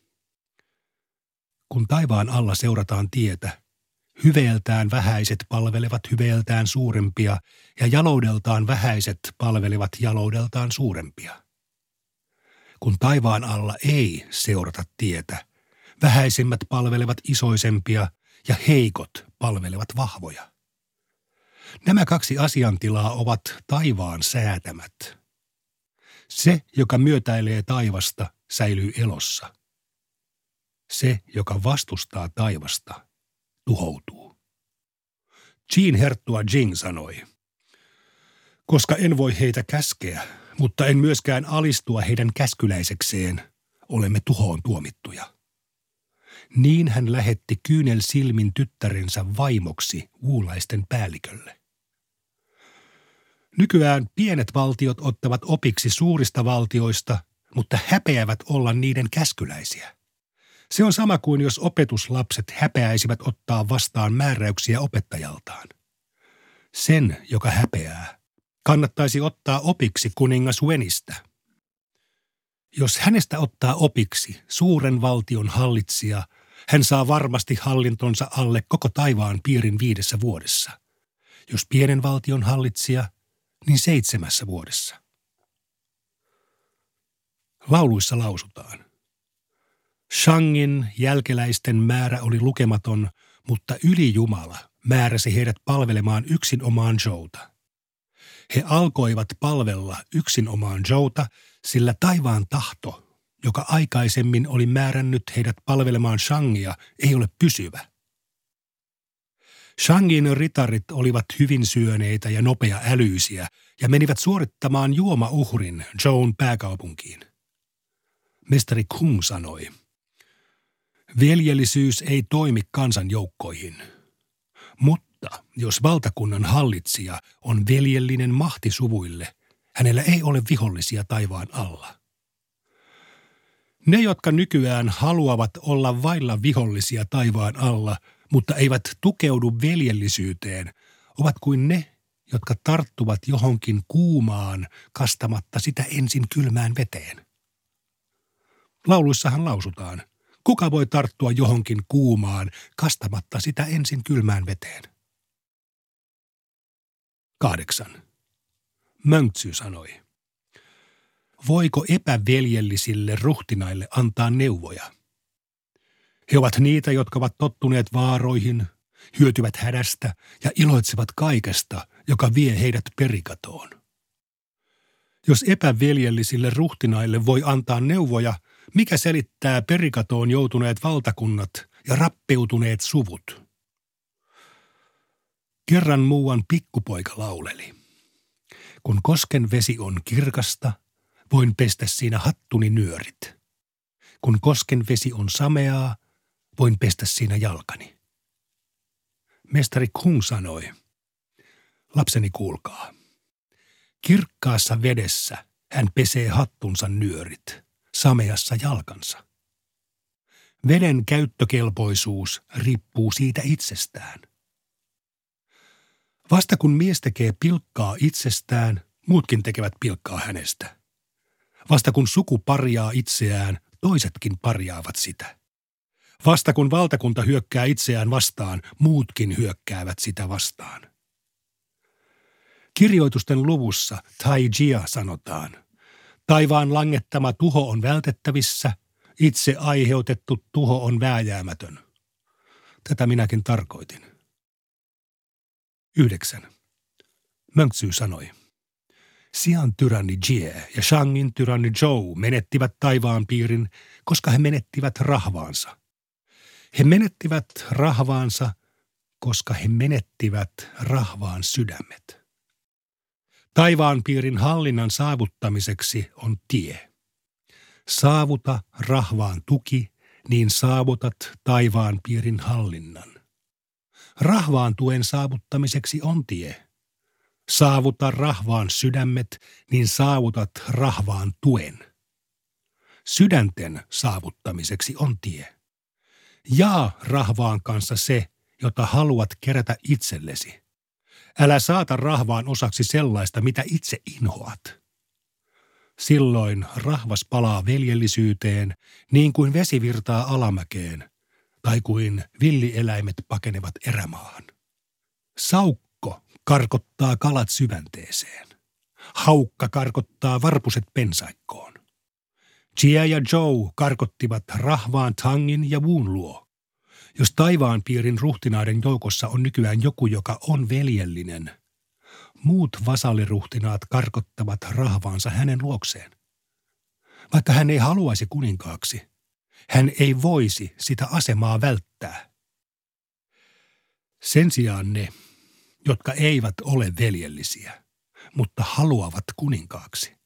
Kun 1.70 1.88
taivaan 1.88 2.30
alla 2.30 2.56
seurataan 2.56 3.10
tietä, 3.10 3.62
hyveeltään 4.24 4.92
vähäiset 4.92 5.46
palvelevat 5.50 6.02
hyveeltään 6.12 6.68
suurempia 6.68 7.38
ja 7.80 7.88
jaloudeltaan 7.88 8.68
vähäiset 8.68 9.20
palvelevat 9.38 9.90
jaloudeltaan 10.00 10.72
suurempia. 10.72 11.44
Kun 12.80 12.96
taivaan 13.00 13.44
alla 13.44 13.76
ei 13.86 14.28
seurata 14.30 14.84
tietä, 14.98 15.46
vähäisimmät 16.02 16.60
palvelevat 16.70 17.18
isoisempia 17.24 18.08
ja 18.48 18.56
heikot 18.68 19.26
palvelevat 19.40 19.90
vahvoja. 19.96 20.52
Nämä 21.86 22.06
kaksi 22.06 22.38
asiantilaa 22.38 23.14
ovat 23.14 23.42
taivaan 23.68 24.24
säätämät. 24.24 25.27
Se, 26.30 26.62
joka 26.78 26.98
myötäilee 26.98 27.64
taivasta, 27.64 28.34
säilyy 28.52 28.92
elossa. 28.98 29.54
Se, 30.92 31.20
joka 31.36 31.64
vastustaa 31.64 32.30
taivasta, 32.30 33.08
tuhoutuu. 33.66 34.38
Jean 35.78 35.96
Herttua 35.96 36.42
Jing 36.54 36.76
sanoi, 36.76 37.24
koska 38.66 38.96
en 38.96 39.18
voi 39.18 39.40
heitä 39.40 39.64
käskeä, 39.64 40.28
mutta 40.60 40.86
en 40.86 40.98
myöskään 40.98 41.46
alistua 41.46 42.02
heidän 42.02 42.30
käskyläisekseen, 42.36 43.42
olemme 43.90 44.20
tuhoon 44.26 44.60
tuomittuja. 44.64 45.34
Niin 46.56 46.88
hän 46.88 47.12
lähetti 47.12 47.60
kyynel 47.68 48.00
silmin 48.02 48.54
tyttärensä 48.54 49.26
vaimoksi 49.38 50.10
uulaisten 50.22 50.86
päällikölle. 50.90 51.60
Nykyään 53.58 54.10
pienet 54.16 54.54
valtiot 54.56 54.98
ottavat 55.02 55.42
opiksi 55.46 55.90
suurista 55.90 56.46
valtioista, 56.46 57.20
mutta 57.56 57.80
häpeävät 57.86 58.40
olla 58.50 58.74
niiden 58.74 59.10
käskyläisiä. 59.12 59.96
Se 60.72 60.84
on 60.84 60.94
sama 60.94 61.18
kuin 61.18 61.42
jos 61.42 61.60
opetuslapset 61.60 62.52
häpeäisivät 62.52 63.20
ottaa 63.22 63.70
vastaan 63.70 64.14
määräyksiä 64.14 64.82
opettajaltaan. 64.82 65.68
Sen, 66.74 67.18
joka 67.30 67.52
häpeää, 67.52 68.18
kannattaisi 68.64 69.22
ottaa 69.22 69.60
opiksi 69.60 70.12
kuningas 70.16 70.64
Wenistä. 70.64 71.16
Jos 72.78 72.98
hänestä 73.00 73.40
ottaa 73.40 73.76
opiksi 73.76 74.42
suuren 74.48 75.02
valtion 75.02 75.48
hallitsija, 75.48 76.24
hän 76.70 76.84
saa 76.84 77.08
varmasti 77.08 77.58
hallintonsa 77.62 78.28
alle 78.32 78.64
koko 78.68 78.90
taivaan 78.90 79.40
piirin 79.44 79.80
viidessä 79.80 80.20
vuodessa. 80.20 80.72
Jos 81.52 81.66
pienen 81.70 82.04
valtion 82.04 82.44
hallitsija, 82.44 83.10
niin 83.68 83.80
seitsemässä 83.80 84.48
vuodessa. 84.48 85.02
Lauluissa 87.70 88.20
lausutaan. 88.20 88.86
Shangin 90.14 90.88
jälkeläisten 90.98 91.76
määrä 91.76 92.22
oli 92.22 92.40
lukematon, 92.40 93.10
mutta 93.48 93.76
ylijumala 93.84 94.58
määräsi 94.86 95.36
heidät 95.36 95.56
palvelemaan 95.66 96.26
yksin 96.30 96.64
omaan 96.64 96.98
Jouta. 97.06 97.52
He 98.56 98.64
alkoivat 98.66 99.28
palvella 99.40 99.98
yksin 100.16 100.48
omaan 100.48 100.82
Jouta, 100.90 101.28
sillä 101.66 101.94
taivaan 102.00 102.46
tahto, 102.50 103.20
joka 103.44 103.66
aikaisemmin 103.68 104.48
oli 104.48 104.66
määrännyt 104.66 105.24
heidät 105.36 105.56
palvelemaan 105.66 106.20
Shangia, 106.20 106.76
ei 107.00 107.16
ole 107.16 107.28
pysyvä. 107.40 107.97
Shangin 109.82 110.38
ritarit 110.38 110.92
olivat 110.92 111.26
hyvin 111.40 111.66
syöneitä 111.66 112.30
ja 112.30 112.42
nopea 112.42 112.82
älyisiä 112.84 113.48
ja 113.82 113.90
menivät 113.90 114.20
suorittamaan 114.20 114.94
juomauhrin 114.94 115.86
Joan 116.06 116.36
pääkaupunkiin. 116.36 117.20
Mestari 118.50 118.84
Kung 118.84 119.22
sanoi– 119.22 119.70
Veljellisyys 121.20 122.02
ei 122.02 122.24
toimi 122.30 122.62
kansanjoukkoihin. 122.72 123.76
Mutta 124.80 125.30
jos 125.56 125.84
valtakunnan 125.84 126.46
hallitsija 126.46 127.20
on 127.42 127.64
veljellinen 127.70 128.34
mahtisuvuille, 128.34 129.28
hänellä 129.76 130.02
ei 130.02 130.24
ole 130.24 130.42
vihollisia 130.50 131.04
taivaan 131.08 131.48
alla. 131.52 131.96
Ne, 133.86 134.02
jotka 134.02 134.32
nykyään 134.32 134.90
haluavat 134.90 135.52
olla 135.62 136.04
vailla 136.04 136.42
vihollisia 136.42 137.06
taivaan 137.10 137.56
alla, 137.56 137.98
mutta 138.32 138.56
eivät 138.56 138.82
tukeudu 139.02 139.58
veljellisyyteen, 139.62 140.74
ovat 141.20 141.36
kuin 141.42 141.68
ne, 141.68 141.96
jotka 142.32 142.56
tarttuvat 142.64 143.20
johonkin 143.28 143.82
kuumaan 143.88 144.68
kastamatta 144.94 145.60
sitä 145.60 145.84
ensin 145.84 146.24
kylmään 146.34 146.76
veteen. 146.76 147.26
Lauluissahan 148.88 149.46
lausutaan– 149.46 150.02
Kuka 150.48 150.72
voi 150.72 150.86
tarttua 150.86 151.32
johonkin 151.32 151.78
kuumaan 151.88 152.52
kastamatta 152.78 153.40
sitä 153.40 153.66
ensin 153.66 154.04
kylmään 154.04 154.46
veteen? 154.46 154.84
Kahdeksan. 157.38 158.04
Mönksy 159.06 159.54
sanoi. 159.54 160.02
Voiko 161.48 161.86
epäveljellisille 161.90 163.16
ruhtinaille 163.22 163.88
antaa 163.92 164.30
neuvoja? 164.30 164.92
He 166.32 166.38
ovat 166.38 166.60
niitä, 166.60 166.92
jotka 166.92 167.20
ovat 167.20 167.36
tottuneet 167.38 167.94
vaaroihin, 167.94 168.68
hyötyvät 169.20 169.56
hädästä 169.56 170.14
ja 170.44 170.52
iloitsevat 170.56 171.12
kaikesta, 171.16 171.88
joka 172.08 172.34
vie 172.36 172.60
heidät 172.60 172.84
perikatoon. 172.98 173.70
Jos 175.28 175.44
epäveljellisille 175.48 176.50
ruhtinaille 176.50 177.26
voi 177.26 177.42
antaa 177.46 177.80
neuvoja, 177.80 178.34
mikä 178.74 178.98
selittää 178.98 179.62
perikatoon 179.62 180.32
joutuneet 180.32 180.84
valtakunnat 180.84 181.50
ja 181.88 181.96
rappeutuneet 181.96 182.82
suvut? 182.82 183.48
Kerran 185.70 186.00
muuan 186.00 186.44
pikkupoika 186.48 187.14
lauleli. 187.18 187.74
Kun 188.84 189.00
kosken 189.04 189.52
vesi 189.52 189.80
on 189.80 190.00
kirkasta, 190.06 190.72
voin 191.32 191.56
pestä 191.56 191.86
siinä 191.88 192.20
hattuni 192.20 192.70
nyörit. 192.70 193.38
Kun 194.22 194.38
kosken 194.42 194.84
vesi 194.90 195.14
on 195.14 195.30
sameaa, 195.30 195.96
voin 196.60 196.80
pestä 196.80 197.06
siinä 197.06 197.36
jalkani. 197.36 197.98
Mestari 199.54 199.88
Kung 199.94 200.22
sanoi, 200.22 200.74
lapseni 201.96 202.30
kuulkaa. 202.30 202.94
Kirkkaassa 204.02 204.82
vedessä 204.82 205.46
hän 205.72 205.88
pesee 205.96 206.28
hattunsa 206.28 206.88
nyörit 206.90 207.64
sameassa 207.96 208.56
jalkansa. 208.62 209.28
Veden 210.68 211.06
käyttökelpoisuus 211.06 212.42
riippuu 212.56 213.12
siitä 213.12 213.42
itsestään. 213.44 214.20
Vasta 216.32 216.58
kun 216.58 216.72
mies 216.72 217.02
tekee 217.02 217.34
pilkkaa 217.40 217.96
itsestään, 218.00 218.82
muutkin 219.08 219.44
tekevät 219.44 219.74
pilkkaa 219.80 220.20
hänestä. 220.20 220.78
Vasta 221.70 221.92
kun 221.92 222.08
suku 222.08 222.38
parjaa 222.38 222.92
itseään, 222.92 223.58
toisetkin 223.82 224.38
parjaavat 224.42 224.96
sitä. 224.96 225.37
Vasta 226.26 226.54
kun 226.54 226.72
valtakunta 226.72 227.22
hyökkää 227.22 227.66
itseään 227.66 228.10
vastaan, 228.10 228.62
muutkin 228.80 229.38
hyökkäävät 229.38 230.00
sitä 230.00 230.30
vastaan. 230.30 230.82
Kirjoitusten 232.74 233.44
luvussa 233.44 233.98
Tai 234.24 234.50
Jia 234.60 234.84
sanotaan– 234.86 235.58
Taivaan 236.28 236.74
langettama 236.74 237.34
tuho 237.34 237.70
on 237.70 237.82
vältettävissä, 237.82 238.74
Itse 239.20 239.56
aiheutettu 239.60 240.46
tuho 240.52 240.86
on 240.86 241.00
vääjäämätön. 241.00 241.80
Tätä 242.90 243.08
minäkin 243.08 243.44
tarkoitin. 243.44 244.02
Yhdeksän. 245.98 246.48
Mönksy 247.56 247.92
sanoi. 247.92 248.32
Sian 249.34 249.76
tyranni 249.76 250.18
Jie 250.30 250.68
ja 250.76 250.84
Shangin 250.84 251.34
tyranni 251.34 251.72
Zhou 251.72 252.16
menettivät 252.16 252.76
taivaan 252.80 253.28
piirin, 253.28 253.70
koska 254.06 254.32
he 254.32 254.38
menettivät 254.38 255.00
rahvaansa. 255.00 255.78
He 256.78 256.84
menettivät 256.84 257.46
rahvaansa, 257.72 258.54
koska 259.20 259.54
he 259.54 259.68
menettivät 259.68 260.52
rahvaan 260.80 261.44
sydämet. 261.44 262.20
Taivaan 263.54 264.04
piirin 264.04 264.38
hallinnan 264.38 264.92
saavuttamiseksi 264.92 266.12
on 266.16 266.38
tie. 266.48 266.92
Saavuta 267.88 268.62
rahvaan 268.80 269.42
tuki, 269.46 269.92
niin 270.30 270.50
saavutat 270.50 271.16
taivaan 271.44 272.00
piirin 272.08 272.40
hallinnan. 272.40 273.22
Rahvaan 274.22 274.76
tuen 274.76 275.04
saavuttamiseksi 275.04 276.02
on 276.02 276.26
tie. 276.26 276.68
Saavuta 277.50 278.12
rahvaan 278.12 278.70
sydämet, 278.70 279.40
niin 279.72 279.88
saavutat 279.88 280.52
rahvaan 280.70 281.34
tuen. 281.42 281.80
Sydänten 283.06 283.82
saavuttamiseksi 283.90 284.96
on 285.00 285.20
tie. 285.20 285.57
Jaa 286.50 286.98
rahvaan 287.04 287.62
kanssa 287.64 287.96
se, 287.96 288.28
jota 288.62 288.86
haluat 288.86 289.30
kerätä 289.42 289.76
itsellesi. 289.90 290.64
Älä 291.40 291.60
saata 291.60 291.96
rahvaan 291.96 292.48
osaksi 292.48 292.84
sellaista, 292.84 293.42
mitä 293.42 293.64
itse 293.66 293.98
inhoat. 294.16 294.80
Silloin 296.00 296.66
rahvas 296.76 297.26
palaa 297.30 297.66
veljellisyyteen, 297.66 298.74
niin 299.12 299.34
kuin 299.34 299.54
vesi 299.54 299.82
virtaa 299.82 300.24
alamäkeen, 300.24 301.10
tai 301.62 301.82
kuin 301.84 302.24
villieläimet 302.42 303.16
pakenevat 303.28 303.72
erämaahan. 303.88 304.44
Saukko 305.38 306.22
karkottaa 306.44 307.18
kalat 307.18 307.50
syvänteeseen. 307.50 308.48
Haukka 309.16 309.70
karkottaa 309.70 310.42
varpuset 310.42 310.84
pensaikkoon. 310.94 311.74
Chia 312.80 313.06
ja 313.06 313.22
Joe 313.34 313.72
karkottivat 313.76 314.44
rahvaan 314.56 315.16
Tangin 315.16 315.70
ja 315.70 315.80
Wuun 315.80 316.14
luo. 316.14 316.48
Jos 317.20 317.34
taivaan 317.36 317.84
piirin 317.84 318.20
ruhtinaiden 318.20 318.82
joukossa 318.84 319.28
on 319.28 319.44
nykyään 319.44 319.84
joku, 319.84 320.08
joka 320.08 320.38
on 320.42 320.70
veljellinen, 320.70 321.52
muut 322.44 322.78
vasalliruhtinaat 322.86 323.82
karkottavat 323.90 324.60
rahvaansa 324.70 325.30
hänen 325.30 325.60
luokseen. 325.62 326.12
Vaikka 327.34 327.54
hän 327.54 327.70
ei 327.70 327.78
haluaisi 327.78 328.26
kuninkaaksi, 328.30 329.02
hän 329.70 329.92
ei 330.00 330.22
voisi 330.22 330.74
sitä 330.78 331.08
asemaa 331.12 331.62
välttää. 331.62 332.30
Sen 334.24 334.52
sijaan 334.52 334.94
ne, 334.94 335.08
jotka 335.88 336.14
eivät 336.14 336.56
ole 336.64 336.94
veljellisiä, 337.00 337.84
mutta 338.36 338.64
haluavat 338.64 339.24
kuninkaaksi, 339.36 340.17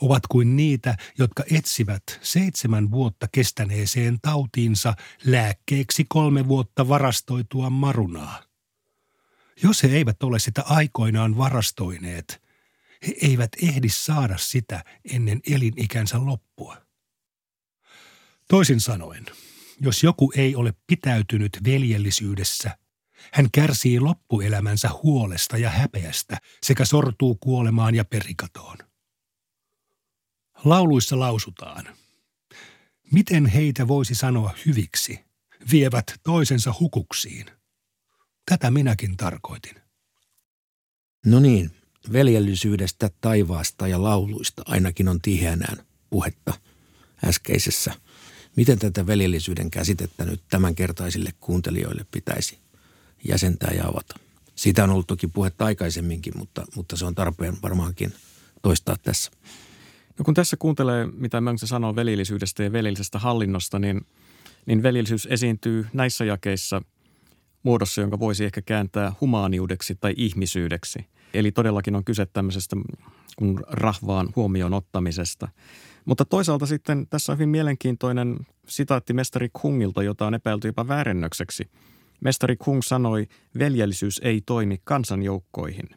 ovat 0.00 0.26
kuin 0.26 0.56
niitä, 0.56 0.96
jotka 1.18 1.44
etsivät 1.50 2.02
seitsemän 2.22 2.90
vuotta 2.90 3.28
kestäneeseen 3.32 4.18
tautiinsa 4.22 4.94
lääkkeeksi 5.24 6.04
kolme 6.08 6.48
vuotta 6.48 6.88
varastoitua 6.88 7.70
marunaa. 7.70 8.42
Jos 9.62 9.82
he 9.82 9.88
eivät 9.88 10.22
ole 10.22 10.38
sitä 10.38 10.62
aikoinaan 10.62 11.38
varastoineet, 11.38 12.42
he 13.06 13.14
eivät 13.22 13.50
ehdi 13.62 13.88
saada 13.88 14.38
sitä 14.38 14.84
ennen 15.12 15.40
elinikänsä 15.50 16.26
loppua. 16.26 16.76
Toisin 18.48 18.80
sanoen, 18.80 19.26
jos 19.80 20.02
joku 20.02 20.32
ei 20.36 20.56
ole 20.56 20.74
pitäytynyt 20.86 21.58
veljellisyydessä, 21.64 22.78
hän 23.32 23.50
kärsii 23.52 24.00
loppuelämänsä 24.00 24.90
huolesta 25.02 25.58
ja 25.58 25.70
häpeästä 25.70 26.38
sekä 26.62 26.84
sortuu 26.84 27.34
kuolemaan 27.34 27.94
ja 27.94 28.04
perikatoon. 28.04 28.89
Lauluissa 30.64 31.18
lausutaan, 31.18 31.96
miten 33.12 33.46
heitä 33.46 33.88
voisi 33.88 34.14
sanoa 34.14 34.54
hyviksi, 34.66 35.20
vievät 35.72 36.04
toisensa 36.22 36.74
hukuksiin. 36.80 37.46
Tätä 38.50 38.70
minäkin 38.70 39.16
tarkoitin. 39.16 39.74
No 41.26 41.40
niin, 41.40 41.70
veljellisyydestä, 42.12 43.10
taivaasta 43.20 43.88
ja 43.88 44.02
lauluista 44.02 44.62
ainakin 44.66 45.08
on 45.08 45.20
tiheänään 45.20 45.86
puhetta 46.10 46.54
äskeisessä. 47.24 47.94
Miten 48.56 48.78
tätä 48.78 49.06
veljellisyyden 49.06 49.70
käsitettä 49.70 50.24
nyt 50.24 50.42
tämänkertaisille 50.48 51.30
kuuntelijoille 51.40 52.06
pitäisi 52.10 52.58
jäsentää 53.28 53.70
ja 53.74 53.86
avata? 53.86 54.18
Siitä 54.54 54.84
on 54.84 54.90
ollut 54.90 55.06
toki 55.06 55.26
puhetta 55.26 55.64
aikaisemminkin, 55.64 56.38
mutta, 56.38 56.64
mutta 56.76 56.96
se 56.96 57.04
on 57.04 57.14
tarpeen 57.14 57.62
varmaankin 57.62 58.14
toistaa 58.62 58.96
tässä. 59.02 59.30
No 60.20 60.24
kun 60.24 60.34
tässä 60.34 60.56
kuuntelee, 60.56 61.06
mitä 61.06 61.40
Mönksä 61.40 61.66
sanoo 61.66 61.96
veljellisyydestä 61.96 62.62
ja 62.62 62.72
veljellisestä 62.72 63.18
hallinnosta, 63.18 63.78
niin, 63.78 64.06
niin 64.66 64.82
veljellisyys 64.82 65.28
esiintyy 65.30 65.86
näissä 65.92 66.24
jakeissa 66.24 66.82
muodossa, 67.62 68.00
jonka 68.00 68.18
voisi 68.18 68.44
ehkä 68.44 68.62
kääntää 68.62 69.12
humaaniudeksi 69.20 69.94
tai 70.00 70.14
ihmisyydeksi. 70.16 71.06
Eli 71.34 71.52
todellakin 71.52 71.96
on 71.96 72.04
kyse 72.04 72.26
tämmöisestä 72.26 72.76
kun 73.38 73.64
rahvaan 73.70 74.28
huomioon 74.36 74.74
ottamisesta. 74.74 75.48
Mutta 76.04 76.24
toisaalta 76.24 76.66
sitten 76.66 77.06
tässä 77.06 77.32
on 77.32 77.38
hyvin 77.38 77.48
mielenkiintoinen 77.48 78.36
sitaatti 78.68 79.12
mestari 79.12 79.48
Kungilta, 79.52 80.02
jota 80.02 80.26
on 80.26 80.34
epäilty 80.34 80.68
jopa 80.68 80.88
väärennökseksi. 80.88 81.70
Mestari 82.20 82.56
Kung 82.56 82.82
sanoi, 82.82 83.26
veljellisyys 83.58 84.20
ei 84.24 84.42
toimi 84.46 84.80
kansanjoukkoihin. 84.84 85.88